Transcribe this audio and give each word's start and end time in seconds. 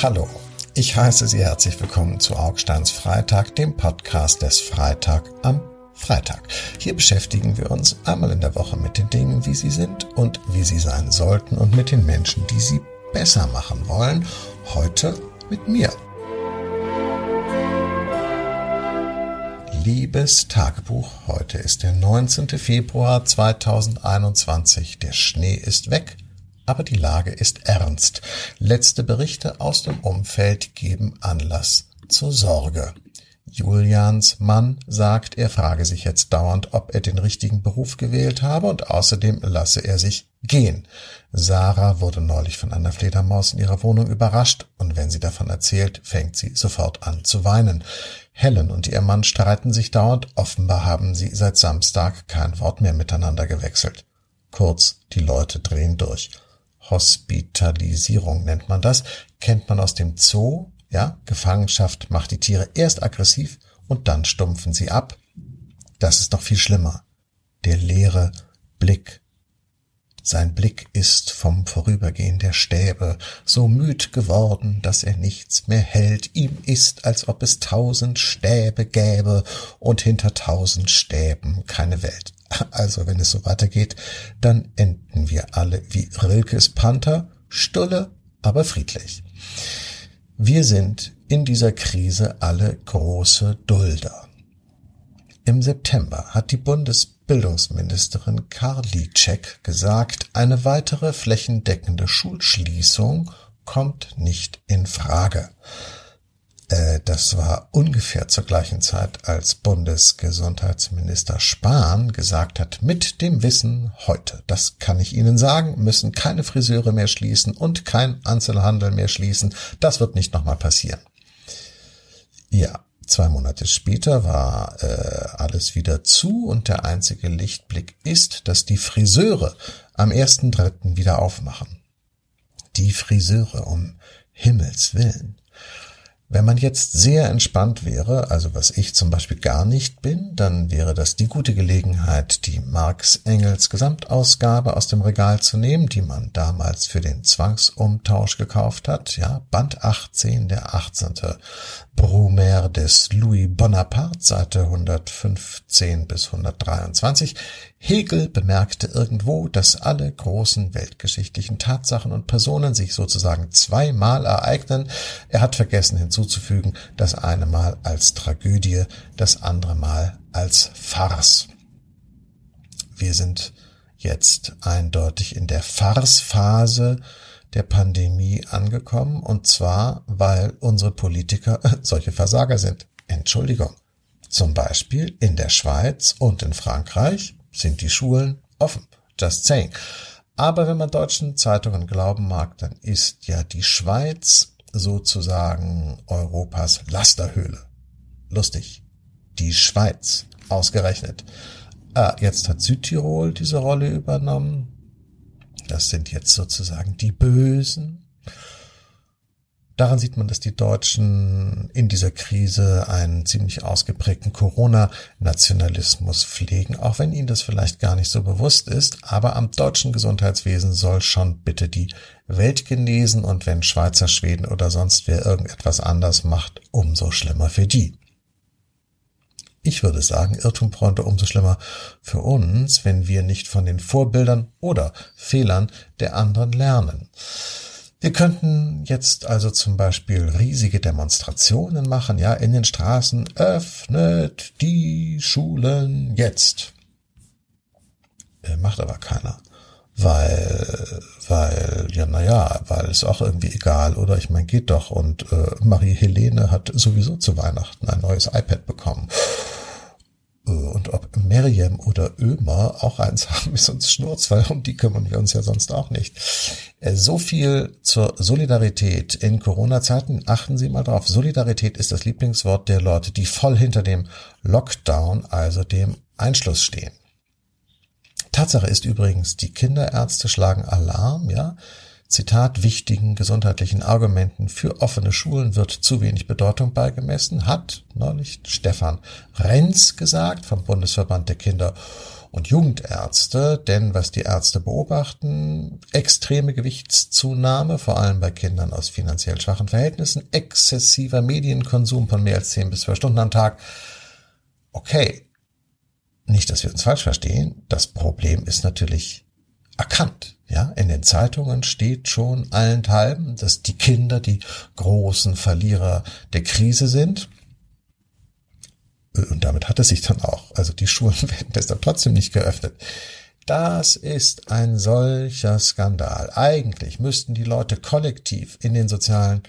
Hallo, 0.00 0.28
ich 0.74 0.94
heiße 0.94 1.26
Sie 1.26 1.40
herzlich 1.40 1.80
willkommen 1.80 2.20
zu 2.20 2.36
Augsteins 2.36 2.92
Freitag, 2.92 3.56
dem 3.56 3.76
Podcast 3.76 4.42
des 4.42 4.60
Freitag 4.60 5.24
am 5.42 5.60
Freitag. 5.92 6.46
Hier 6.78 6.94
beschäftigen 6.94 7.58
wir 7.58 7.72
uns 7.72 7.96
einmal 8.04 8.30
in 8.30 8.40
der 8.40 8.54
Woche 8.54 8.76
mit 8.76 8.96
den 8.96 9.10
Dingen, 9.10 9.44
wie 9.44 9.56
sie 9.56 9.70
sind 9.70 10.04
und 10.16 10.38
wie 10.50 10.62
sie 10.62 10.78
sein 10.78 11.10
sollten 11.10 11.58
und 11.58 11.74
mit 11.74 11.90
den 11.90 12.06
Menschen, 12.06 12.46
die 12.46 12.60
sie 12.60 12.80
besser 13.12 13.48
machen 13.48 13.88
wollen. 13.88 14.24
Heute 14.72 15.20
mit 15.50 15.66
mir. 15.66 15.92
Liebes 19.82 20.46
Tagebuch, 20.46 21.10
heute 21.26 21.58
ist 21.58 21.82
der 21.82 21.90
19. 21.90 22.50
Februar 22.50 23.24
2021. 23.24 25.00
Der 25.00 25.12
Schnee 25.12 25.54
ist 25.54 25.90
weg 25.90 26.16
aber 26.68 26.84
die 26.84 26.96
Lage 26.96 27.30
ist 27.30 27.68
ernst. 27.68 28.20
Letzte 28.58 29.02
Berichte 29.02 29.60
aus 29.60 29.82
dem 29.82 30.00
Umfeld 30.00 30.74
geben 30.74 31.14
Anlass 31.20 31.88
zur 32.08 32.32
Sorge. 32.32 32.94
Julians 33.50 34.40
Mann 34.40 34.78
sagt, 34.86 35.38
er 35.38 35.48
frage 35.48 35.84
sich 35.84 36.04
jetzt 36.04 36.32
dauernd, 36.32 36.74
ob 36.74 36.94
er 36.94 37.00
den 37.00 37.18
richtigen 37.18 37.62
Beruf 37.62 37.96
gewählt 37.96 38.42
habe 38.42 38.66
und 38.66 38.90
außerdem 38.90 39.40
lasse 39.42 39.80
er 39.80 39.98
sich 39.98 40.28
gehen. 40.42 40.86
Sarah 41.32 42.00
wurde 42.00 42.20
neulich 42.20 42.58
von 42.58 42.72
einer 42.72 42.92
Fledermaus 42.92 43.52
in 43.52 43.58
ihrer 43.58 43.82
Wohnung 43.82 44.06
überrascht 44.08 44.66
und 44.76 44.96
wenn 44.96 45.10
sie 45.10 45.20
davon 45.20 45.48
erzählt, 45.48 46.00
fängt 46.04 46.36
sie 46.36 46.54
sofort 46.54 47.06
an 47.06 47.24
zu 47.24 47.44
weinen. 47.44 47.84
Helen 48.32 48.70
und 48.70 48.86
ihr 48.86 49.00
Mann 49.00 49.24
streiten 49.24 49.72
sich 49.72 49.90
dauernd, 49.90 50.28
offenbar 50.36 50.84
haben 50.84 51.14
sie 51.14 51.34
seit 51.34 51.56
Samstag 51.56 52.28
kein 52.28 52.58
Wort 52.60 52.80
mehr 52.80 52.92
miteinander 52.92 53.46
gewechselt. 53.46 54.04
Kurz, 54.50 55.00
die 55.12 55.20
Leute 55.20 55.60
drehen 55.60 55.96
durch. 55.96 56.30
Hospitalisierung 56.90 58.44
nennt 58.44 58.68
man 58.68 58.80
das, 58.80 59.04
kennt 59.40 59.68
man 59.68 59.80
aus 59.80 59.94
dem 59.94 60.16
Zoo. 60.16 60.72
Ja, 60.90 61.20
Gefangenschaft 61.26 62.10
macht 62.10 62.30
die 62.30 62.40
Tiere 62.40 62.70
erst 62.74 63.02
aggressiv 63.02 63.58
und 63.88 64.08
dann 64.08 64.24
stumpfen 64.24 64.72
sie 64.72 64.90
ab. 64.90 65.18
Das 65.98 66.20
ist 66.20 66.32
noch 66.32 66.42
viel 66.42 66.56
schlimmer. 66.56 67.04
Der 67.64 67.76
leere 67.76 68.32
Blick. 68.78 69.20
Sein 70.22 70.54
Blick 70.54 70.88
ist 70.92 71.30
vom 71.30 71.66
Vorübergehen 71.66 72.38
der 72.38 72.52
Stäbe 72.52 73.16
so 73.46 73.66
müd 73.66 74.12
geworden, 74.12 74.80
dass 74.82 75.02
er 75.02 75.16
nichts 75.16 75.68
mehr 75.68 75.80
hält. 75.80 76.34
Ihm 76.34 76.58
ist, 76.66 77.06
als 77.06 77.28
ob 77.28 77.42
es 77.42 77.60
tausend 77.60 78.18
Stäbe 78.18 78.84
gäbe 78.84 79.42
und 79.78 80.02
hinter 80.02 80.34
tausend 80.34 80.90
Stäben 80.90 81.64
keine 81.66 82.02
Welt. 82.02 82.34
Also 82.70 83.06
wenn 83.06 83.20
es 83.20 83.30
so 83.30 83.44
weitergeht, 83.44 83.96
dann 84.40 84.72
enden 84.76 85.30
wir 85.30 85.56
alle 85.56 85.82
wie 85.90 86.08
Rilkes 86.22 86.70
Panther, 86.70 87.30
stulle, 87.48 88.10
aber 88.42 88.64
friedlich. 88.64 89.22
Wir 90.36 90.64
sind 90.64 91.14
in 91.28 91.44
dieser 91.44 91.72
Krise 91.72 92.40
alle 92.40 92.78
große 92.84 93.58
Dulder. 93.66 94.28
Im 95.44 95.62
September 95.62 96.26
hat 96.28 96.52
die 96.52 96.56
Bundesbildungsministerin 96.58 98.48
Karliczek 98.50 99.64
gesagt, 99.64 100.28
eine 100.34 100.64
weitere 100.64 101.12
flächendeckende 101.12 102.06
Schulschließung 102.06 103.30
kommt 103.64 104.14
nicht 104.16 104.60
in 104.66 104.86
Frage. 104.86 105.50
Äh, 106.68 107.00
das 107.04 107.36
war 107.36 107.68
ungefähr 107.72 108.28
zur 108.28 108.44
gleichen 108.44 108.80
Zeit, 108.80 109.26
als 109.26 109.54
Bundesgesundheitsminister 109.54 111.40
Spahn 111.40 112.12
gesagt 112.12 112.60
hat, 112.60 112.82
mit 112.82 113.22
dem 113.22 113.42
Wissen 113.42 113.92
heute, 114.06 114.42
das 114.46 114.78
kann 114.78 115.00
ich 115.00 115.14
Ihnen 115.14 115.38
sagen, 115.38 115.82
müssen 115.82 116.12
keine 116.12 116.44
Friseure 116.44 116.92
mehr 116.92 117.08
schließen 117.08 117.56
und 117.56 117.84
kein 117.84 118.24
Einzelhandel 118.24 118.90
mehr 118.90 119.08
schließen. 119.08 119.54
Das 119.80 120.00
wird 120.00 120.14
nicht 120.14 120.34
nochmal 120.34 120.56
passieren. 120.56 121.00
Ja, 122.50 122.84
zwei 123.06 123.28
Monate 123.28 123.66
später 123.66 124.24
war 124.24 124.82
äh, 124.82 125.28
alles 125.38 125.74
wieder 125.74 126.04
zu 126.04 126.46
und 126.46 126.68
der 126.68 126.84
einzige 126.84 127.28
Lichtblick 127.28 127.96
ist, 128.04 128.46
dass 128.46 128.66
die 128.66 128.76
Friseure 128.76 129.56
am 129.94 130.10
1.3. 130.10 130.96
wieder 130.96 131.20
aufmachen. 131.20 131.82
Die 132.76 132.92
Friseure, 132.92 133.66
um 133.66 133.98
Himmels 134.32 134.94
willen. 134.94 135.36
Wenn 136.30 136.44
man 136.44 136.58
jetzt 136.58 136.92
sehr 136.92 137.30
entspannt 137.30 137.86
wäre, 137.86 138.30
also 138.30 138.54
was 138.54 138.70
ich 138.70 138.94
zum 138.94 139.08
Beispiel 139.08 139.38
gar 139.38 139.64
nicht 139.64 140.02
bin, 140.02 140.36
dann 140.36 140.70
wäre 140.70 140.92
das 140.92 141.16
die 141.16 141.26
gute 141.26 141.54
Gelegenheit, 141.54 142.44
die 142.46 142.60
Marx 142.60 143.22
Engels 143.24 143.70
Gesamtausgabe 143.70 144.76
aus 144.76 144.88
dem 144.88 145.00
Regal 145.00 145.40
zu 145.40 145.56
nehmen, 145.56 145.86
die 145.86 146.02
man 146.02 146.30
damals 146.34 146.86
für 146.86 147.00
den 147.00 147.24
Zwangsumtausch 147.24 148.36
gekauft 148.36 148.88
hat, 148.88 149.16
ja, 149.16 149.40
Band 149.50 149.82
18, 149.82 150.48
der 150.48 150.74
18. 150.74 151.14
Brumaire 151.96 152.27
des 152.78 153.12
Louis 153.12 153.48
Bonaparte, 153.48 154.20
Seite 154.20 154.60
115 154.60 156.06
bis 156.06 156.26
123. 156.26 157.34
Hegel 157.76 158.28
bemerkte 158.28 158.86
irgendwo, 158.86 159.48
dass 159.48 159.74
alle 159.74 160.12
großen 160.12 160.74
weltgeschichtlichen 160.74 161.58
Tatsachen 161.58 162.12
und 162.12 162.28
Personen 162.28 162.74
sich 162.74 162.94
sozusagen 162.94 163.50
zweimal 163.50 164.26
ereignen. 164.26 164.88
Er 165.28 165.40
hat 165.40 165.56
vergessen 165.56 165.98
hinzuzufügen, 165.98 166.74
das 166.96 167.16
eine 167.16 167.46
Mal 167.46 167.78
als 167.82 168.14
Tragödie, 168.14 168.84
das 169.16 169.42
andere 169.42 169.74
Mal 169.74 170.16
als 170.30 170.70
Farce. 170.72 171.48
Wir 172.94 173.12
sind 173.12 173.54
jetzt 173.96 174.52
eindeutig 174.60 175.34
in 175.34 175.48
der 175.48 175.64
Farce-Phase 175.64 177.00
der 177.54 177.62
Pandemie 177.62 178.44
angekommen, 178.50 179.22
und 179.22 179.46
zwar, 179.46 180.04
weil 180.06 180.54
unsere 180.60 180.90
Politiker 180.90 181.60
solche 181.82 182.12
Versager 182.12 182.58
sind. 182.58 182.86
Entschuldigung. 183.06 183.74
Zum 184.28 184.52
Beispiel 184.52 185.16
in 185.20 185.36
der 185.36 185.48
Schweiz 185.48 186.14
und 186.18 186.42
in 186.42 186.52
Frankreich 186.52 187.36
sind 187.50 187.80
die 187.80 187.88
Schulen 187.88 188.42
offen. 188.58 188.86
Just 189.18 189.46
saying. 189.46 189.70
Aber 190.36 190.68
wenn 190.68 190.76
man 190.76 190.90
deutschen 190.90 191.36
Zeitungen 191.36 191.86
glauben 191.86 192.28
mag, 192.28 192.58
dann 192.58 192.76
ist 192.82 193.26
ja 193.26 193.42
die 193.42 193.62
Schweiz 193.62 194.54
sozusagen 194.72 195.98
Europas 196.06 196.82
Lasterhöhle. 196.88 197.58
Lustig. 198.30 198.84
Die 199.38 199.52
Schweiz. 199.52 200.26
Ausgerechnet. 200.48 201.24
Ah, 201.94 202.14
jetzt 202.20 202.48
hat 202.48 202.60
Südtirol 202.60 203.32
diese 203.32 203.58
Rolle 203.58 203.88
übernommen. 203.90 204.77
Das 205.68 205.90
sind 205.90 206.10
jetzt 206.10 206.32
sozusagen 206.32 206.96
die 206.96 207.12
Bösen. 207.12 208.04
Daran 209.76 210.00
sieht 210.00 210.16
man, 210.16 210.26
dass 210.26 210.40
die 210.40 210.56
Deutschen 210.56 211.70
in 211.72 211.86
dieser 211.88 212.10
Krise 212.10 212.88
einen 212.88 213.26
ziemlich 213.26 213.62
ausgeprägten 213.62 214.32
Corona-Nationalismus 214.32 216.24
pflegen, 216.24 216.74
auch 216.74 216.98
wenn 216.98 217.12
ihnen 217.12 217.28
das 217.28 217.42
vielleicht 217.42 217.78
gar 217.78 217.94
nicht 217.94 218.10
so 218.10 218.24
bewusst 218.24 218.66
ist. 218.66 218.98
Aber 219.02 219.36
am 219.36 219.52
deutschen 219.52 219.92
Gesundheitswesen 219.92 220.72
soll 220.72 221.00
schon 221.00 221.42
bitte 221.42 221.68
die 221.68 221.94
Welt 222.26 222.64
genesen 222.66 223.22
und 223.22 223.46
wenn 223.46 223.62
Schweizer, 223.62 224.08
Schweden 224.08 224.46
oder 224.46 224.68
sonst 224.72 225.06
wer 225.06 225.24
irgendetwas 225.24 225.78
anders 225.78 226.24
macht, 226.24 226.60
umso 226.72 227.12
schlimmer 227.12 227.48
für 227.48 227.68
die. 227.68 227.97
Ich 229.62 229.82
würde 229.82 230.02
sagen, 230.02 230.36
Irrtumfreunde 230.36 231.02
umso 231.02 231.26
schlimmer 231.26 231.58
für 232.00 232.20
uns, 232.20 232.84
wenn 232.84 233.08
wir 233.08 233.22
nicht 233.22 233.48
von 233.48 233.66
den 233.66 233.80
Vorbildern 233.80 234.48
oder 234.60 234.92
Fehlern 235.16 235.70
der 236.00 236.16
anderen 236.16 236.52
lernen. 236.52 237.08
Wir 238.00 238.12
könnten 238.12 238.84
jetzt 238.84 239.26
also 239.26 239.50
zum 239.50 239.76
Beispiel 239.76 240.28
riesige 240.28 240.78
Demonstrationen 240.78 241.88
machen, 241.88 242.18
ja, 242.18 242.32
in 242.32 242.52
den 242.52 242.62
Straßen, 242.62 243.28
öffnet 243.34 244.52
die 244.60 245.18
Schulen 245.20 246.14
jetzt. 246.16 246.72
Äh, 248.42 248.56
macht 248.56 248.78
aber 248.78 248.98
keiner. 248.98 249.38
Weil, 249.96 251.00
weil, 251.26 251.88
ja, 251.90 252.06
naja, 252.06 252.60
weil 252.68 252.86
es 252.86 253.02
auch 253.02 253.20
irgendwie 253.20 253.52
egal, 253.52 253.96
oder? 253.96 254.16
Ich 254.16 254.30
meine, 254.30 254.46
geht 254.46 254.70
doch. 254.70 254.92
Und 254.92 255.32
äh, 255.32 255.56
Marie-Helene 255.60 256.52
hat 256.52 256.70
sowieso 256.72 257.16
zu 257.16 257.36
Weihnachten 257.36 257.88
ein 257.88 258.00
neues 258.00 258.26
iPad 258.26 258.64
bekommen. 258.64 259.08
Und 260.52 260.92
ob 260.92 261.16
Miriam 261.16 261.80
oder 261.80 262.12
Ömer 262.18 262.76
auch 262.80 262.98
eins 262.98 263.30
haben, 263.30 263.54
ist 263.54 263.68
uns 263.68 263.90
Schnurz, 263.90 264.30
weil 264.30 264.44
um 264.48 264.62
die 264.62 264.76
kümmern 264.76 265.10
wir 265.10 265.18
uns 265.18 265.32
ja 265.32 265.42
sonst 265.42 265.72
auch 265.72 265.90
nicht. 265.90 266.16
Äh, 266.80 266.94
so 266.94 267.18
viel 267.18 267.78
zur 267.82 268.14
Solidarität 268.18 269.14
in 269.14 269.40
Corona-Zeiten. 269.40 270.22
Achten 270.26 270.58
Sie 270.58 270.68
mal 270.68 270.84
drauf. 270.84 271.08
Solidarität 271.08 271.76
ist 271.76 271.92
das 271.92 272.04
Lieblingswort 272.04 272.68
der 272.68 272.80
Leute, 272.80 273.12
die 273.12 273.26
voll 273.26 273.56
hinter 273.56 273.82
dem 273.82 274.08
Lockdown, 274.42 275.26
also 275.26 275.64
dem 275.64 275.96
Einschluss 276.16 276.62
stehen. 276.62 276.92
Tatsache 278.32 278.66
ist 278.66 278.84
übrigens, 278.84 279.36
die 279.36 279.52
Kinderärzte 279.52 280.28
schlagen 280.28 280.64
Alarm, 280.64 281.30
ja. 281.30 281.56
Zitat, 282.08 282.62
wichtigen 282.62 283.16
gesundheitlichen 283.16 283.82
Argumenten 283.82 284.48
für 284.48 284.80
offene 284.80 285.12
Schulen 285.12 285.56
wird 285.56 285.70
zu 285.70 286.00
wenig 286.00 286.26
Bedeutung 286.26 286.72
beigemessen, 286.72 287.46
hat 287.46 287.84
neulich 287.94 288.40
Stefan 288.46 288.98
Renz 289.34 289.96
gesagt 289.96 290.46
vom 290.46 290.64
Bundesverband 290.64 291.28
der 291.28 291.36
Kinder- 291.36 291.74
und 292.30 292.48
Jugendärzte, 292.48 293.58
denn 293.58 293.92
was 293.92 294.10
die 294.10 294.22
Ärzte 294.22 294.60
beobachten, 294.60 295.80
extreme 295.92 296.54
Gewichtszunahme, 296.54 297.78
vor 297.78 297.98
allem 297.98 298.20
bei 298.20 298.30
Kindern 298.30 298.72
aus 298.72 298.88
finanziell 298.88 299.38
schwachen 299.38 299.68
Verhältnissen, 299.68 300.28
exzessiver 300.32 301.20
Medienkonsum 301.20 302.08
von 302.08 302.22
mehr 302.22 302.36
als 302.36 302.50
10 302.50 302.70
bis 302.70 302.82
12 302.82 302.96
Stunden 302.96 303.18
am 303.18 303.30
Tag. 303.30 303.60
Okay, 304.72 305.28
nicht, 306.24 306.48
dass 306.48 306.62
wir 306.62 306.70
uns 306.70 306.82
falsch 306.82 307.02
verstehen, 307.02 307.64
das 307.68 307.86
Problem 307.86 308.44
ist 308.44 308.64
natürlich 308.64 309.27
erkannt. 309.78 310.36
Ja, 310.48 310.72
in 310.76 310.88
den 310.88 311.02
Zeitungen 311.02 311.62
steht 311.62 312.08
schon 312.08 312.50
allenthalben, 312.52 313.36
dass 313.36 313.62
die 313.62 313.76
Kinder 313.76 314.18
die 314.18 314.40
großen 314.76 315.36
Verlierer 315.36 316.04
der 316.32 316.42
Krise 316.42 316.88
sind. 316.88 317.28
Und 319.14 319.44
damit 319.44 319.68
hat 319.68 319.78
es 319.78 319.88
sich 319.88 320.00
dann 320.00 320.22
auch. 320.22 320.54
Also 320.54 320.72
die 320.72 320.86
Schulen 320.86 321.14
werden 321.22 321.52
deshalb 321.54 321.82
trotzdem 321.82 322.14
nicht 322.14 322.32
geöffnet. 322.32 322.74
Das 323.44 323.96
ist 323.96 324.50
ein 324.50 324.78
solcher 324.78 325.58
Skandal. 325.58 326.30
Eigentlich 326.34 326.98
müssten 326.98 327.34
die 327.34 327.44
Leute 327.44 327.76
kollektiv 327.76 328.58
in 328.60 328.74
den 328.74 328.88
sozialen 328.88 329.42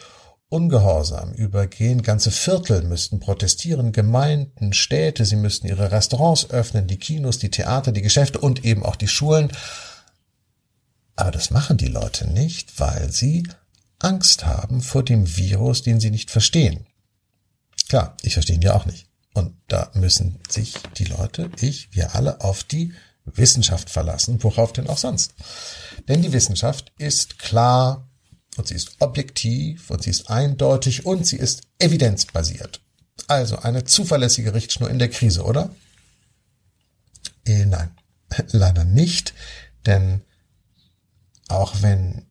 Ungehorsam 0.50 1.34
übergehen. 1.34 2.02
Ganze 2.02 2.31
Viertel 2.31 2.84
müssten 2.84 3.20
protestieren, 3.20 3.92
Gemeinden, 3.92 4.74
Städte, 4.74 5.24
sie 5.24 5.36
müssten 5.36 5.68
ihre 5.68 5.92
Restaurants 5.92 6.50
öffnen, 6.50 6.88
die 6.88 6.98
Kinos, 6.98 7.38
die 7.38 7.52
Theater, 7.52 7.92
die 7.92 8.02
Geschäfte 8.02 8.40
und 8.40 8.66
eben 8.66 8.84
auch 8.84 8.96
die 8.96 9.08
Schulen. 9.08 9.52
Aber 11.19 11.31
das 11.31 11.51
machen 11.51 11.75
die 11.75 11.89
Leute 11.89 12.30
nicht, 12.30 12.80
weil 12.80 13.12
sie 13.12 13.45
Angst 14.00 14.45
haben 14.45 14.81
vor 14.81 15.04
dem 15.04 15.36
Virus, 15.36 15.81
den 15.81 16.00
sie 16.00 16.12
nicht 16.12 16.31
verstehen. 16.31 16.88
Klar, 17.89 18.16
ich 18.21 18.36
verstehe 18.36 18.56
ihn 18.56 18.62
ja 18.62 18.74
auch 18.74 18.86
nicht. 18.86 19.10
Und 19.33 19.54
da 19.68 19.92
müssen 19.95 20.39
sich 20.48 20.75
die 20.98 21.04
Leute, 21.04 21.51
ich, 21.60 21.94
wir 21.94 22.16
alle 22.16 22.39
auf 22.39 22.63
die 22.63 22.94
Wissenschaft 23.25 23.89
verlassen, 23.89 24.42
worauf 24.42 24.71
denn 24.71 24.88
auch 24.88 24.98
sonst. 24.98 25.33
Denn 26.07 26.21
die 26.21 26.31
Wissenschaft 26.31 26.94
ist 26.98 27.38
klar 27.38 28.07
und 28.56 28.69
sie 28.69 28.75
ist 28.75 28.94
objektiv 29.00 29.89
und 29.89 30.01
sie 30.01 30.12
ist 30.12 30.30
eindeutig 30.30 31.06
und 31.06 31.27
sie 31.27 31.36
ist 31.36 31.63
evidenzbasiert. 31.80 32.80
Also 33.27 33.60
eine 33.60 33.83
zuverlässige 33.83 34.54
Richtschnur 34.54 34.89
in 34.89 35.00
der 35.00 35.10
Krise, 35.10 35.44
oder? 35.44 35.75
Äh, 37.45 37.66
nein, 37.66 37.92
leider 38.54 38.86
nicht, 38.86 39.33
denn 39.86 40.21
auch 41.50 41.81
wenn 41.81 42.25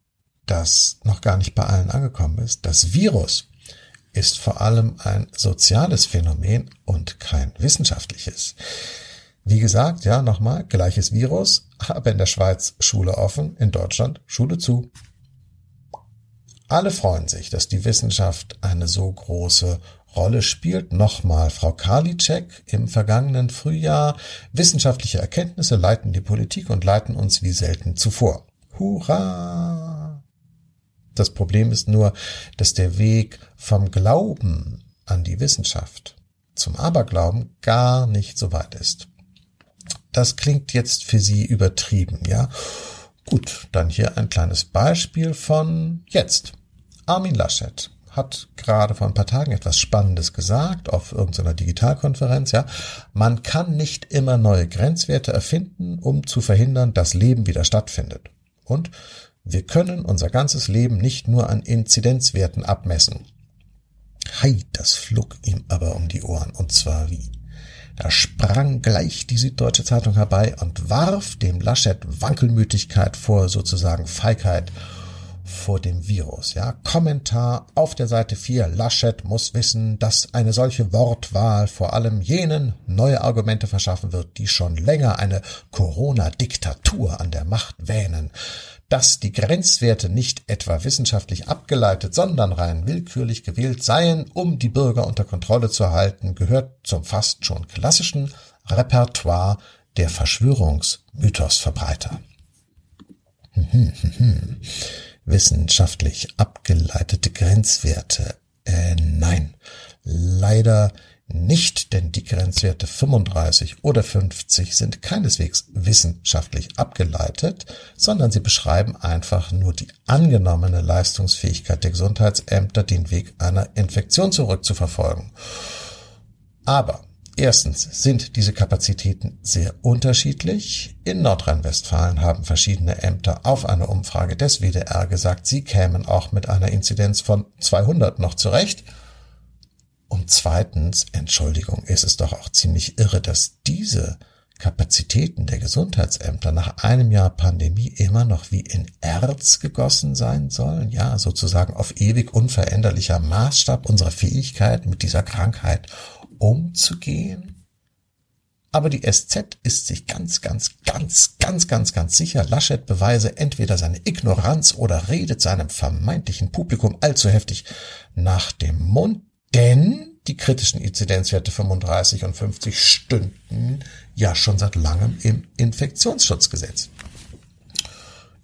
das 0.46 0.98
noch 1.04 1.20
gar 1.20 1.36
nicht 1.36 1.54
bei 1.54 1.64
allen 1.64 1.90
angekommen 1.90 2.38
ist, 2.38 2.64
das 2.64 2.94
Virus 2.94 3.48
ist 4.12 4.38
vor 4.38 4.60
allem 4.60 4.96
ein 4.98 5.28
soziales 5.36 6.06
Phänomen 6.06 6.70
und 6.84 7.20
kein 7.20 7.52
wissenschaftliches. 7.58 8.54
Wie 9.44 9.60
gesagt, 9.60 10.04
ja, 10.04 10.22
nochmal, 10.22 10.64
gleiches 10.64 11.12
Virus, 11.12 11.68
aber 11.78 12.10
in 12.10 12.18
der 12.18 12.26
Schweiz 12.26 12.74
Schule 12.80 13.16
offen, 13.16 13.56
in 13.58 13.70
Deutschland 13.70 14.20
Schule 14.26 14.58
zu. 14.58 14.90
Alle 16.68 16.90
freuen 16.90 17.28
sich, 17.28 17.48
dass 17.48 17.68
die 17.68 17.84
Wissenschaft 17.84 18.58
eine 18.60 18.88
so 18.88 19.10
große 19.10 19.80
Rolle 20.14 20.42
spielt. 20.42 20.92
Nochmal, 20.92 21.48
Frau 21.48 21.72
Karliczek 21.72 22.64
im 22.66 22.88
vergangenen 22.88 23.48
Frühjahr. 23.48 24.16
Wissenschaftliche 24.52 25.18
Erkenntnisse 25.18 25.76
leiten 25.76 26.12
die 26.12 26.20
Politik 26.20 26.68
und 26.68 26.84
leiten 26.84 27.16
uns 27.16 27.42
wie 27.42 27.52
selten 27.52 27.96
zuvor. 27.96 28.47
Hurra! 28.78 30.22
Das 31.14 31.30
Problem 31.30 31.72
ist 31.72 31.88
nur, 31.88 32.12
dass 32.56 32.74
der 32.74 32.98
Weg 32.98 33.40
vom 33.56 33.90
Glauben 33.90 34.84
an 35.04 35.24
die 35.24 35.40
Wissenschaft 35.40 36.16
zum 36.54 36.76
Aberglauben 36.76 37.56
gar 37.60 38.06
nicht 38.06 38.38
so 38.38 38.52
weit 38.52 38.74
ist. 38.74 39.08
Das 40.12 40.36
klingt 40.36 40.72
jetzt 40.72 41.04
für 41.04 41.18
Sie 41.18 41.44
übertrieben, 41.44 42.20
ja? 42.26 42.48
Gut, 43.26 43.68
dann 43.72 43.88
hier 43.88 44.16
ein 44.16 44.30
kleines 44.30 44.64
Beispiel 44.64 45.34
von 45.34 46.04
jetzt. 46.08 46.52
Armin 47.06 47.34
Laschet 47.34 47.90
hat 48.10 48.48
gerade 48.56 48.94
vor 48.94 49.06
ein 49.06 49.14
paar 49.14 49.26
Tagen 49.26 49.52
etwas 49.52 49.78
Spannendes 49.78 50.32
gesagt 50.32 50.90
auf 50.92 51.12
irgendeiner 51.12 51.54
Digitalkonferenz, 51.54 52.52
ja. 52.52 52.64
Man 53.12 53.42
kann 53.42 53.76
nicht 53.76 54.06
immer 54.06 54.38
neue 54.38 54.66
Grenzwerte 54.66 55.32
erfinden, 55.32 55.98
um 55.98 56.26
zu 56.26 56.40
verhindern, 56.40 56.94
dass 56.94 57.14
Leben 57.14 57.46
wieder 57.46 57.64
stattfindet. 57.64 58.30
Und 58.68 58.90
wir 59.44 59.62
können 59.62 60.04
unser 60.04 60.28
ganzes 60.28 60.68
Leben 60.68 60.98
nicht 60.98 61.26
nur 61.26 61.48
an 61.48 61.62
Inzidenzwerten 61.62 62.64
abmessen. 62.64 63.26
Hei, 64.42 64.58
das 64.72 64.94
flog 64.94 65.36
ihm 65.42 65.64
aber 65.68 65.96
um 65.96 66.08
die 66.08 66.22
Ohren, 66.22 66.50
und 66.50 66.70
zwar 66.70 67.10
wie. 67.10 67.32
Da 67.96 68.10
sprang 68.10 68.82
gleich 68.82 69.26
die 69.26 69.38
Süddeutsche 69.38 69.84
Zeitung 69.84 70.14
herbei 70.14 70.54
und 70.60 70.88
warf 70.90 71.36
dem 71.36 71.60
Laschet 71.60 71.98
Wankelmütigkeit 72.06 73.16
vor, 73.16 73.48
sozusagen 73.48 74.06
Feigheit 74.06 74.70
vor 75.48 75.80
dem 75.80 76.06
Virus. 76.06 76.54
Ja, 76.54 76.72
Kommentar 76.84 77.66
auf 77.74 77.94
der 77.94 78.06
Seite 78.06 78.36
4. 78.36 78.68
Laschet 78.68 79.24
muss 79.24 79.54
wissen, 79.54 79.98
dass 79.98 80.34
eine 80.34 80.52
solche 80.52 80.92
Wortwahl 80.92 81.66
vor 81.66 81.94
allem 81.94 82.20
jenen 82.20 82.74
neue 82.86 83.22
Argumente 83.22 83.66
verschaffen 83.66 84.12
wird, 84.12 84.38
die 84.38 84.46
schon 84.46 84.76
länger 84.76 85.18
eine 85.18 85.42
Corona-Diktatur 85.70 87.20
an 87.20 87.30
der 87.30 87.44
Macht 87.44 87.76
wähnen. 87.78 88.30
Dass 88.88 89.20
die 89.20 89.32
Grenzwerte 89.32 90.08
nicht 90.08 90.42
etwa 90.46 90.84
wissenschaftlich 90.84 91.48
abgeleitet, 91.48 92.14
sondern 92.14 92.52
rein 92.52 92.86
willkürlich 92.86 93.42
gewählt 93.42 93.82
seien, 93.82 94.30
um 94.34 94.58
die 94.58 94.68
Bürger 94.68 95.06
unter 95.06 95.24
Kontrolle 95.24 95.70
zu 95.70 95.90
halten, 95.90 96.34
gehört 96.34 96.72
zum 96.84 97.04
fast 97.04 97.44
schon 97.44 97.66
klassischen 97.68 98.32
Repertoire 98.66 99.58
der 99.96 100.08
Verschwörungsmythosverbreiter. 100.08 102.20
Wissenschaftlich 105.28 106.28
abgeleitete 106.36 107.30
Grenzwerte. 107.30 108.36
Äh, 108.64 108.96
nein, 108.96 109.54
leider 110.02 110.92
nicht, 111.26 111.92
denn 111.92 112.10
die 112.12 112.24
Grenzwerte 112.24 112.86
35 112.86 113.84
oder 113.84 114.02
50 114.02 114.74
sind 114.74 115.02
keineswegs 115.02 115.66
wissenschaftlich 115.74 116.70
abgeleitet, 116.78 117.66
sondern 117.96 118.30
sie 118.30 118.40
beschreiben 118.40 118.96
einfach 118.96 119.52
nur 119.52 119.74
die 119.74 119.88
angenommene 120.06 120.80
Leistungsfähigkeit 120.80 121.84
der 121.84 121.90
Gesundheitsämter, 121.90 122.82
den 122.82 123.10
Weg 123.10 123.34
einer 123.38 123.68
Infektion 123.74 124.32
zurückzuverfolgen. 124.32 125.32
Aber 126.64 127.04
Erstens 127.38 128.02
sind 128.02 128.34
diese 128.34 128.52
Kapazitäten 128.52 129.38
sehr 129.42 129.72
unterschiedlich. 129.82 130.96
In 131.04 131.22
Nordrhein-Westfalen 131.22 132.20
haben 132.20 132.42
verschiedene 132.42 133.04
Ämter 133.04 133.46
auf 133.46 133.64
eine 133.64 133.86
Umfrage 133.86 134.34
des 134.34 134.60
WDR 134.60 135.06
gesagt, 135.06 135.46
sie 135.46 135.62
kämen 135.62 136.04
auch 136.04 136.32
mit 136.32 136.48
einer 136.48 136.66
Inzidenz 136.72 137.20
von 137.20 137.46
200 137.60 138.18
noch 138.18 138.34
zurecht. 138.34 138.82
Und 140.08 140.32
zweitens, 140.32 141.06
Entschuldigung, 141.12 141.84
ist 141.84 142.02
es 142.02 142.16
doch 142.16 142.32
auch 142.32 142.48
ziemlich 142.48 142.98
irre, 142.98 143.20
dass 143.20 143.62
diese 143.64 144.18
Kapazitäten 144.58 145.46
der 145.46 145.60
Gesundheitsämter 145.60 146.50
nach 146.50 146.78
einem 146.78 147.12
Jahr 147.12 147.30
Pandemie 147.30 147.86
immer 147.86 148.24
noch 148.24 148.50
wie 148.50 148.62
in 148.62 148.86
Erz 149.00 149.60
gegossen 149.60 150.16
sein 150.16 150.50
sollen, 150.50 150.90
ja, 150.90 151.16
sozusagen 151.16 151.74
auf 151.74 152.00
ewig 152.00 152.34
unveränderlicher 152.34 153.20
Maßstab 153.20 153.88
unserer 153.88 154.10
Fähigkeit 154.10 154.86
mit 154.86 155.02
dieser 155.04 155.22
Krankheit 155.22 155.86
umzugehen. 156.38 157.66
Aber 158.70 158.90
die 158.90 159.00
SZ 159.00 159.58
ist 159.62 159.86
sich 159.86 160.06
ganz, 160.06 160.40
ganz, 160.42 160.82
ganz, 160.84 161.36
ganz, 161.38 161.68
ganz, 161.68 161.92
ganz 161.94 162.16
sicher, 162.16 162.44
Laschet 162.44 162.84
beweise 162.84 163.36
entweder 163.38 163.78
seine 163.78 164.00
Ignoranz 164.04 164.74
oder 164.74 165.08
redet 165.08 165.40
seinem 165.40 165.70
vermeintlichen 165.70 166.52
Publikum 166.52 166.98
allzu 167.00 167.30
heftig 167.30 167.64
nach 168.14 168.52
dem 168.52 168.78
Mund, 168.78 169.22
denn 169.54 170.18
die 170.26 170.36
kritischen 170.36 170.82
Inzidenzwerte 170.82 171.50
35 171.50 172.24
und 172.24 172.36
50 172.36 172.78
stünden 172.78 173.80
ja 174.14 174.34
schon 174.34 174.58
seit 174.58 174.74
langem 174.74 175.16
im 175.22 175.44
Infektionsschutzgesetz. 175.56 176.90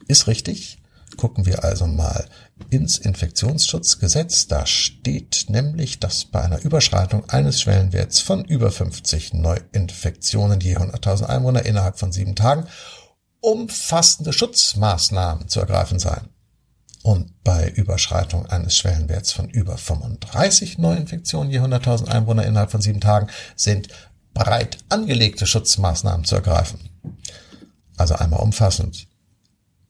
Ist 0.09 0.27
richtig? 0.27 0.79
Gucken 1.17 1.47
wir 1.47 1.65
also 1.65 1.87
mal 1.87 2.29
ins 2.71 2.99
Infektionsschutzgesetz. 2.99 4.47
Da 4.49 4.67
steht 4.67 5.47
nämlich, 5.49 6.01
dass 6.01 6.25
bei 6.25 6.43
einer 6.43 6.63
Überschreitung 6.63 7.29
eines 7.29 7.61
Schwellenwerts 7.61 8.21
von 8.21 8.45
über 8.45 8.71
50 8.71 9.35
Neuinfektionen 9.35 10.61
je 10.61 10.77
100.000 10.77 11.25
Einwohner 11.25 11.65
innerhalb 11.65 11.99
von 11.99 12.13
sieben 12.13 12.35
Tagen 12.35 12.67
umfassende 13.41 14.33
Schutzmaßnahmen 14.33 15.49
zu 15.49 15.61
ergreifen 15.61 15.99
seien. 15.99 16.29
Und 17.03 17.45
bei 17.45 17.69
Überschreitung 17.69 18.47
eines 18.47 18.79
Schwellenwerts 18.79 19.33
von 19.33 19.51
über 19.51 19.77
35 19.77 20.79
Neuinfektionen 20.79 21.51
je 21.51 21.61
100.000 21.61 22.09
Einwohner 22.09 22.47
innerhalb 22.47 22.71
von 22.71 22.81
sieben 22.81 23.01
Tagen 23.01 23.29
sind 23.57 23.89
breit 24.33 24.79
angelegte 24.89 25.47
Schutzmaßnahmen 25.47 26.25
zu 26.25 26.37
ergreifen. 26.37 26.81
Also 27.97 28.15
einmal 28.15 28.41
umfassend 28.41 29.07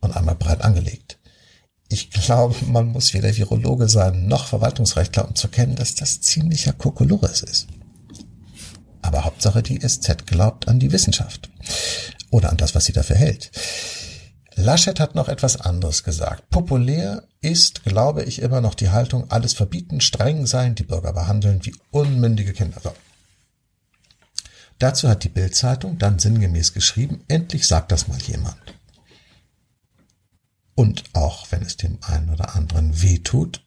und 0.05 0.17
einmal 0.17 0.35
breit 0.35 0.63
angelegt. 0.63 1.19
Ich 1.89 2.11
glaube, 2.11 2.57
man 2.67 2.87
muss 2.89 3.15
weder 3.15 3.37
Virologe 3.37 3.89
sein 3.89 4.27
noch 4.27 4.47
Verwaltungsrechtler, 4.47 5.29
um 5.29 5.35
zu 5.35 5.49
kennen, 5.49 5.77
dass 5.77 5.95
das 5.95 6.21
ziemlicher 6.21 6.73
Kokolores 6.73 7.43
ist. 7.43 7.67
Aber 9.03 9.25
Hauptsache 9.25 9.63
die 9.63 9.79
SZ 9.87 10.27
glaubt 10.27 10.67
an 10.67 10.79
die 10.79 10.93
Wissenschaft. 10.93 11.51
Oder 12.31 12.51
an 12.51 12.57
das, 12.57 12.75
was 12.75 12.87
sie 12.87 12.93
dafür 12.93 13.17
hält. 13.17 13.51
Laschet 14.57 14.99
hat 14.99 15.15
noch 15.15 15.29
etwas 15.29 15.61
anderes 15.61 16.05
gesagt. 16.05 16.49
Populär 16.49 17.25
ist, 17.41 17.85
glaube 17.85 18.23
ich, 18.25 18.41
immer 18.41 18.61
noch 18.61 18.75
die 18.75 18.91
Haltung, 18.91 19.31
alles 19.31 19.53
verbieten, 19.53 20.01
streng 20.01 20.47
sein, 20.47 20.75
die 20.75 20.85
Bürger 20.85 21.13
behandeln 21.13 21.65
wie 21.65 21.75
unmündige 21.91 22.53
Kinder. 22.53 22.81
So. 22.83 22.93
Dazu 24.79 25.09
hat 25.09 25.25
die 25.25 25.29
Bildzeitung 25.29 25.99
dann 25.99 26.19
sinngemäß 26.19 26.73
geschrieben, 26.73 27.25
endlich 27.29 27.67
sagt 27.67 27.93
das 27.93 28.09
mal 28.09 28.21
jemand. 28.23 28.57
Und 30.75 31.05
auch 31.13 31.47
wenn 31.51 31.63
es 31.63 31.77
dem 31.77 31.99
einen 32.03 32.31
oder 32.31 32.55
anderen 32.55 33.01
weh 33.03 33.19
tut, 33.19 33.63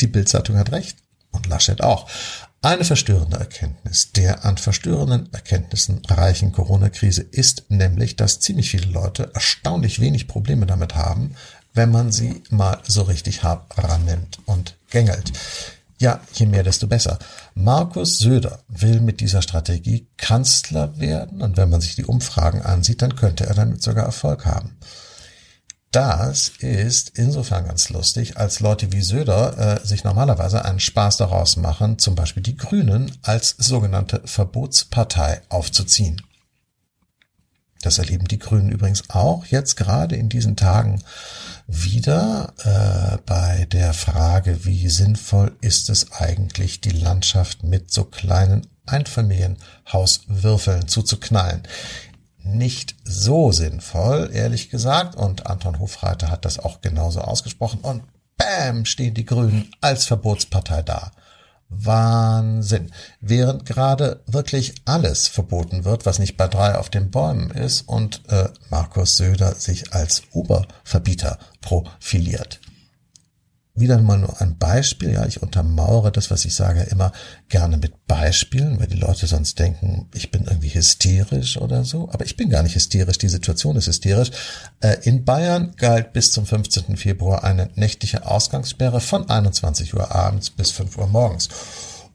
die 0.00 0.06
Bildzeitung 0.06 0.56
hat 0.56 0.72
recht 0.72 0.96
und 1.32 1.46
Laschet 1.46 1.82
auch. 1.82 2.08
Eine 2.62 2.84
verstörende 2.84 3.36
Erkenntnis 3.36 4.12
der 4.12 4.44
an 4.44 4.56
verstörenden 4.56 5.32
Erkenntnissen 5.32 6.02
reichen 6.08 6.52
Corona-Krise 6.52 7.22
ist 7.22 7.64
nämlich, 7.68 8.16
dass 8.16 8.40
ziemlich 8.40 8.70
viele 8.70 8.90
Leute 8.90 9.30
erstaunlich 9.34 10.00
wenig 10.00 10.26
Probleme 10.26 10.66
damit 10.66 10.94
haben, 10.94 11.36
wenn 11.74 11.90
man 11.90 12.10
sie 12.10 12.42
mal 12.50 12.80
so 12.88 13.02
richtig 13.02 13.44
hart 13.44 13.66
rannimmt 13.76 14.38
und 14.46 14.76
gängelt. 14.90 15.32
Ja, 15.98 16.20
je 16.34 16.46
mehr, 16.46 16.62
desto 16.62 16.86
besser. 16.88 17.18
Markus 17.54 18.18
Söder 18.18 18.60
will 18.68 19.00
mit 19.00 19.20
dieser 19.20 19.42
Strategie 19.42 20.08
Kanzler 20.16 20.98
werden 20.98 21.40
und 21.42 21.56
wenn 21.56 21.70
man 21.70 21.80
sich 21.80 21.94
die 21.94 22.04
Umfragen 22.04 22.62
ansieht, 22.62 23.00
dann 23.00 23.16
könnte 23.16 23.46
er 23.46 23.54
damit 23.54 23.82
sogar 23.82 24.04
Erfolg 24.04 24.44
haben. 24.44 24.76
Das 25.92 26.48
ist 26.58 27.18
insofern 27.18 27.66
ganz 27.66 27.88
lustig, 27.88 28.36
als 28.36 28.60
Leute 28.60 28.92
wie 28.92 29.00
Söder 29.00 29.80
äh, 29.82 29.86
sich 29.86 30.04
normalerweise 30.04 30.64
einen 30.64 30.80
Spaß 30.80 31.16
daraus 31.16 31.56
machen, 31.56 31.98
zum 31.98 32.14
Beispiel 32.14 32.42
die 32.42 32.56
Grünen 32.56 33.12
als 33.22 33.54
sogenannte 33.58 34.20
Verbotspartei 34.24 35.40
aufzuziehen. 35.48 36.20
Das 37.82 37.98
erleben 37.98 38.26
die 38.26 38.38
Grünen 38.38 38.70
übrigens 38.70 39.10
auch 39.10 39.46
jetzt 39.46 39.76
gerade 39.76 40.16
in 40.16 40.28
diesen 40.28 40.56
Tagen 40.56 41.02
wieder 41.68 42.52
äh, 42.64 43.18
bei 43.26 43.66
der 43.70 43.92
Frage, 43.92 44.64
wie 44.64 44.88
sinnvoll 44.88 45.56
ist 45.60 45.88
es 45.88 46.12
eigentlich, 46.12 46.80
die 46.80 46.90
Landschaft 46.90 47.62
mit 47.62 47.92
so 47.92 48.04
kleinen 48.04 48.66
Einfamilienhauswürfeln 48.86 50.88
zuzuknallen 50.88 51.62
nicht 52.46 52.96
so 53.04 53.52
sinnvoll, 53.52 54.30
ehrlich 54.32 54.70
gesagt. 54.70 55.14
Und 55.16 55.46
Anton 55.46 55.78
Hofreiter 55.78 56.30
hat 56.30 56.44
das 56.44 56.58
auch 56.58 56.80
genauso 56.80 57.20
ausgesprochen. 57.20 57.80
Und 57.80 58.02
bam, 58.36 58.84
stehen 58.84 59.14
die 59.14 59.26
Grünen 59.26 59.70
als 59.80 60.04
Verbotspartei 60.04 60.82
da. 60.82 61.10
Wahnsinn. 61.68 62.92
Während 63.20 63.66
gerade 63.66 64.20
wirklich 64.26 64.74
alles 64.84 65.26
verboten 65.26 65.84
wird, 65.84 66.06
was 66.06 66.18
nicht 66.20 66.36
bei 66.36 66.46
drei 66.46 66.76
auf 66.76 66.90
den 66.90 67.10
Bäumen 67.10 67.50
ist 67.50 67.82
und 67.82 68.22
äh, 68.28 68.48
Markus 68.70 69.16
Söder 69.16 69.54
sich 69.56 69.92
als 69.92 70.22
Oberverbieter 70.32 71.38
profiliert 71.60 72.60
wieder 73.76 74.00
mal 74.00 74.18
nur 74.18 74.40
ein 74.40 74.58
Beispiel. 74.58 75.12
Ja, 75.12 75.26
ich 75.26 75.42
untermauere 75.42 76.10
das, 76.10 76.30
was 76.30 76.44
ich 76.44 76.54
sage, 76.54 76.82
immer 76.84 77.12
gerne 77.48 77.76
mit 77.76 78.06
Beispielen, 78.06 78.80
weil 78.80 78.86
die 78.86 78.96
Leute 78.96 79.26
sonst 79.26 79.58
denken, 79.58 80.08
ich 80.14 80.30
bin 80.30 80.44
irgendwie 80.44 80.74
hysterisch 80.74 81.58
oder 81.58 81.84
so. 81.84 82.08
Aber 82.12 82.24
ich 82.24 82.36
bin 82.36 82.50
gar 82.50 82.62
nicht 82.62 82.74
hysterisch. 82.74 83.18
Die 83.18 83.28
Situation 83.28 83.76
ist 83.76 83.86
hysterisch. 83.86 84.30
Äh, 84.80 84.96
in 85.02 85.24
Bayern 85.24 85.74
galt 85.76 86.12
bis 86.12 86.32
zum 86.32 86.46
15. 86.46 86.96
Februar 86.96 87.44
eine 87.44 87.70
nächtliche 87.74 88.26
Ausgangssperre 88.26 89.00
von 89.00 89.28
21 89.28 89.94
Uhr 89.94 90.14
abends 90.14 90.50
bis 90.50 90.70
5 90.70 90.96
Uhr 90.98 91.06
morgens. 91.06 91.48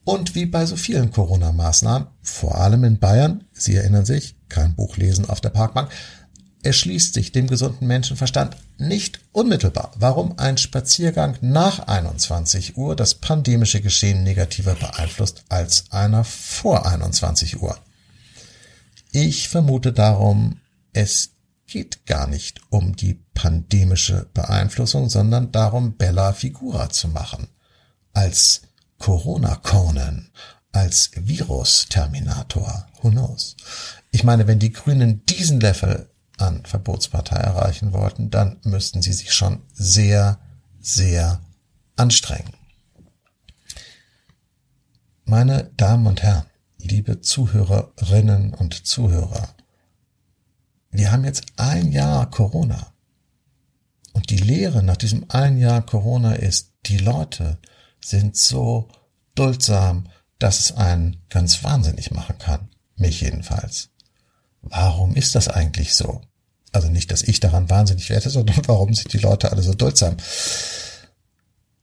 Und 0.04 0.34
wie 0.34 0.48
bei 0.48 0.66
so 0.66 0.76
vielen 0.76 1.12
Corona-Maßnahmen, 1.12 2.08
vor 2.22 2.56
allem 2.56 2.84
in 2.84 3.00
Bayern, 3.00 3.44
Sie 3.54 3.76
erinnern 3.76 4.06
sich, 4.06 4.36
kein 4.50 4.76
Buch 4.76 4.98
lesen 4.98 5.30
auf 5.30 5.42
der 5.42 5.50
Parkbank, 5.50 5.90
erschließt 6.64 7.14
sich 7.14 7.32
dem 7.32 7.48
gesunden 7.48 7.88
Menschenverstand 7.88 8.58
nicht 8.78 9.20
unmittelbar, 9.32 9.92
warum 9.98 10.38
ein 10.38 10.58
Spaziergang 10.58 11.38
nach 11.42 11.88
21 11.88 12.78
Uhr 12.78 12.96
das 12.96 13.16
pandemische 13.16 13.82
Geschehen 13.82 14.24
negativer 14.24 14.76
beeinflusst 14.76 15.44
als 15.50 15.86
einer 15.92 16.24
vor 16.24 16.86
21 16.86 17.62
Uhr. 17.62 17.78
Ich 19.12 19.50
vermute 19.50 19.94
darum, 19.94 20.60
es 20.94 21.32
geht 21.68 22.06
gar 22.06 22.28
nicht 22.28 22.62
um 22.70 22.96
die 22.96 23.24
pandemische 23.34 24.30
Beeinflussung, 24.34 25.10
sondern 25.10 25.52
darum, 25.52 25.96
Bella 25.96 26.34
Figura 26.34 26.90
zu 26.90 27.08
machen. 27.08 27.48
Als 28.14 28.64
Corona-Conan, 29.00 30.30
als 30.72 31.12
Virus-Terminator. 31.16 32.88
Who 33.02 33.10
knows? 33.10 33.56
Ich 34.12 34.24
meine, 34.24 34.48
wenn 34.48 34.60
die 34.60 34.74
Grünen 34.74 35.26
diesen 35.26 35.60
Level 35.60 36.11
an 36.42 36.66
Verbotspartei 36.66 37.38
erreichen 37.38 37.94
wollten, 37.94 38.30
dann 38.30 38.58
müssten 38.64 39.02
sie 39.02 39.14
sich 39.14 39.34
schon 39.34 39.64
sehr, 39.74 40.40
sehr 40.80 41.42
anstrengen. 41.96 42.54
Meine 45.24 45.72
Damen 45.78 46.08
und 46.08 46.24
Herren, 46.24 46.46
liebe 46.78 47.22
Zuhörerinnen 47.22 48.54
und 48.54 48.86
Zuhörer, 48.86 49.50
wir 50.90 51.12
haben 51.12 51.24
jetzt 51.24 51.46
ein 51.56 51.92
Jahr 51.92 52.30
Corona. 52.30 52.94
Und 54.14 54.30
die 54.30 54.38
Lehre 54.38 54.84
nach 54.84 54.98
diesem 54.98 55.26
ein 55.30 55.58
Jahr 55.58 55.86
Corona 55.86 56.34
ist, 56.34 56.74
die 56.86 56.98
Leute 56.98 57.60
sind 58.04 58.36
so 58.36 58.90
duldsam, 59.36 60.10
dass 60.38 60.60
es 60.60 60.72
einen 60.74 61.22
ganz 61.30 61.64
wahnsinnig 61.64 62.12
machen 62.12 62.38
kann. 62.38 62.70
Mich 62.96 63.22
jedenfalls. 63.22 63.90
Warum 64.62 65.16
ist 65.16 65.36
das 65.36 65.48
eigentlich 65.48 65.96
so? 65.96 66.22
Also 66.72 66.90
nicht, 66.90 67.12
dass 67.12 67.24
ich 67.24 67.40
daran 67.40 67.70
wahnsinnig 67.70 68.10
werde, 68.10 68.30
sondern 68.30 68.62
warum 68.68 68.94
sind 68.94 69.14
die 69.14 69.20
Leute 69.20 69.52
alle 69.52 69.62
so 69.62 69.74
duldsam? 69.74 70.18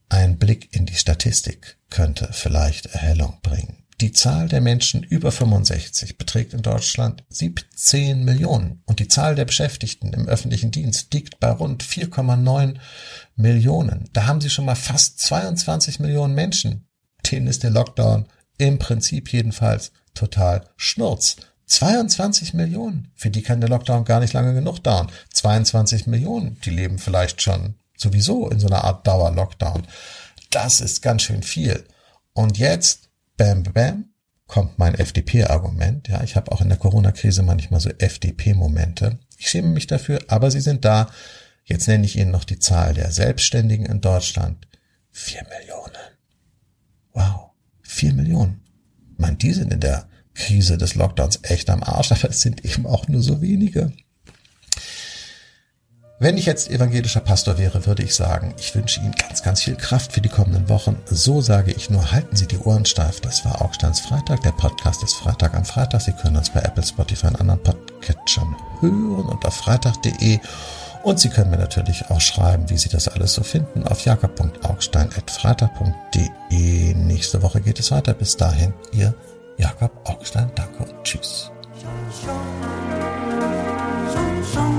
Ein 0.09 0.37
Blick 0.37 0.73
in 0.73 0.85
die 0.85 0.95
Statistik 0.95 1.77
könnte 1.89 2.29
vielleicht 2.31 2.87
Erhellung 2.87 3.37
bringen. 3.43 3.79
Die 4.01 4.13
Zahl 4.13 4.47
der 4.47 4.61
Menschen 4.61 5.03
über 5.03 5.29
65 5.29 6.17
beträgt 6.17 6.53
in 6.53 6.61
Deutschland 6.61 7.25
17 7.29 8.23
Millionen 8.23 8.81
und 8.85 9.01
die 9.01 9.09
Zahl 9.09 9.35
der 9.35 9.43
Beschäftigten 9.43 10.13
im 10.13 10.25
öffentlichen 10.25 10.71
Dienst 10.71 11.13
liegt 11.13 11.41
bei 11.41 11.51
rund 11.51 11.83
4,9 11.83 12.77
Millionen. 13.35 14.09
Da 14.13 14.25
haben 14.25 14.39
Sie 14.39 14.49
schon 14.49 14.63
mal 14.63 14.75
fast 14.75 15.19
22 15.19 15.99
Millionen 15.99 16.33
Menschen. 16.33 16.87
Denen 17.29 17.47
ist 17.47 17.63
der 17.63 17.71
Lockdown 17.71 18.25
im 18.57 18.79
Prinzip 18.79 19.33
jedenfalls 19.33 19.91
total 20.13 20.69
Schnurz. 20.77 21.35
22 21.69 22.55
Millionen. 22.55 23.11
Für 23.15 23.29
die 23.29 23.43
kann 23.43 23.61
der 23.61 23.69
Lockdown 23.69 24.03
gar 24.03 24.19
nicht 24.19 24.33
lange 24.33 24.53
genug 24.53 24.83
dauern. 24.83 25.11
22 25.33 26.07
Millionen. 26.07 26.59
Die 26.61 26.71
leben 26.71 26.97
vielleicht 26.97 27.41
schon 27.41 27.75
sowieso 27.95 28.49
in 28.49 28.59
so 28.59 28.67
einer 28.67 28.83
Art 28.83 29.05
Dauer-Lockdown. 29.05 29.83
Das 30.49 30.81
ist 30.81 31.01
ganz 31.01 31.21
schön 31.21 31.43
viel. 31.43 31.85
Und 32.33 32.57
jetzt, 32.57 33.09
bam, 33.37 33.61
bam, 33.63 34.05
kommt 34.47 34.79
mein 34.79 34.95
FDP-Argument. 34.95 36.07
Ja, 36.07 36.23
ich 36.23 36.35
habe 36.35 36.51
auch 36.51 36.61
in 36.61 36.69
der 36.69 36.79
Corona-Krise 36.79 37.43
manchmal 37.43 37.79
so 37.79 37.89
FDP-Momente. 37.89 39.19
Ich 39.37 39.49
schäme 39.49 39.67
mich 39.67 39.85
dafür, 39.85 40.19
aber 40.27 40.49
sie 40.49 40.61
sind 40.61 40.85
da. 40.85 41.11
Jetzt 41.65 41.87
nenne 41.87 42.05
ich 42.05 42.17
Ihnen 42.17 42.31
noch 42.31 42.45
die 42.45 42.57
Zahl 42.57 42.95
der 42.95 43.11
Selbstständigen 43.11 43.85
in 43.85 44.01
Deutschland. 44.01 44.67
Vier 45.11 45.43
Millionen. 45.43 45.97
Wow. 47.13 47.51
Vier 47.83 48.13
Millionen. 48.15 48.61
Man, 49.17 49.37
die 49.37 49.53
sind 49.53 49.71
in 49.71 49.81
der 49.81 50.09
Krise 50.39 50.77
des 50.77 50.95
Lockdowns 50.95 51.39
echt 51.43 51.69
am 51.69 51.83
Arsch, 51.83 52.11
aber 52.11 52.29
es 52.29 52.41
sind 52.41 52.65
eben 52.65 52.87
auch 52.87 53.07
nur 53.07 53.21
so 53.21 53.41
wenige. 53.41 53.91
Wenn 56.21 56.37
ich 56.37 56.45
jetzt 56.45 56.69
evangelischer 56.69 57.21
Pastor 57.21 57.57
wäre, 57.57 57.85
würde 57.85 58.03
ich 58.03 58.13
sagen, 58.13 58.53
ich 58.57 58.75
wünsche 58.75 58.99
Ihnen 58.99 59.13
ganz, 59.13 59.41
ganz 59.41 59.63
viel 59.63 59.77
Kraft 59.77 60.11
für 60.11 60.19
die 60.19 60.27
kommenden 60.27 60.67
Wochen. 60.67 60.97
So 61.05 61.39
sage 61.39 61.71
ich 61.71 61.89
nur, 61.89 62.11
halten 62.11 62.35
Sie 62.35 62.45
die 62.45 62.57
Ohren 62.57 62.83
steif. 62.83 63.21
Das 63.21 63.45
war 63.45 63.61
Augsteins 63.61 64.01
Freitag. 64.01 64.41
Der 64.41 64.51
Podcast 64.51 65.01
ist 65.01 65.13
Freitag 65.13 65.53
am 65.53 65.63
Freitag. 65.63 66.01
Sie 66.01 66.11
können 66.11 66.35
uns 66.35 66.49
bei 66.49 66.59
Apple, 66.59 66.83
Spotify 66.83 67.27
und 67.27 67.39
anderen 67.39 67.63
Podcatchern 67.63 68.53
hören 68.81 69.27
und 69.27 69.45
auf 69.45 69.55
freitag.de. 69.55 70.39
Und 71.03 71.21
Sie 71.21 71.29
können 71.29 71.51
mir 71.51 71.57
natürlich 71.57 72.09
auch 72.09 72.19
schreiben, 72.19 72.69
wie 72.69 72.77
Sie 72.77 72.89
das 72.89 73.07
alles 73.07 73.33
so 73.33 73.41
finden, 73.41 73.87
auf 73.87 74.03
jakob.augstein.freitag.de. 74.03 76.93
Nächste 76.95 77.41
Woche 77.41 77.61
geht 77.61 77.79
es 77.79 77.91
weiter. 77.91 78.13
Bis 78.13 78.35
dahin, 78.35 78.73
Ihr 78.91 79.15
Jakob 79.59 79.91
Augstein, 80.05 80.49
danke 80.55 80.83
und 80.83 81.03
tschüss. 81.03 81.51
Schon, 81.81 81.91
schon. 82.23 82.33
Schon, 84.53 84.78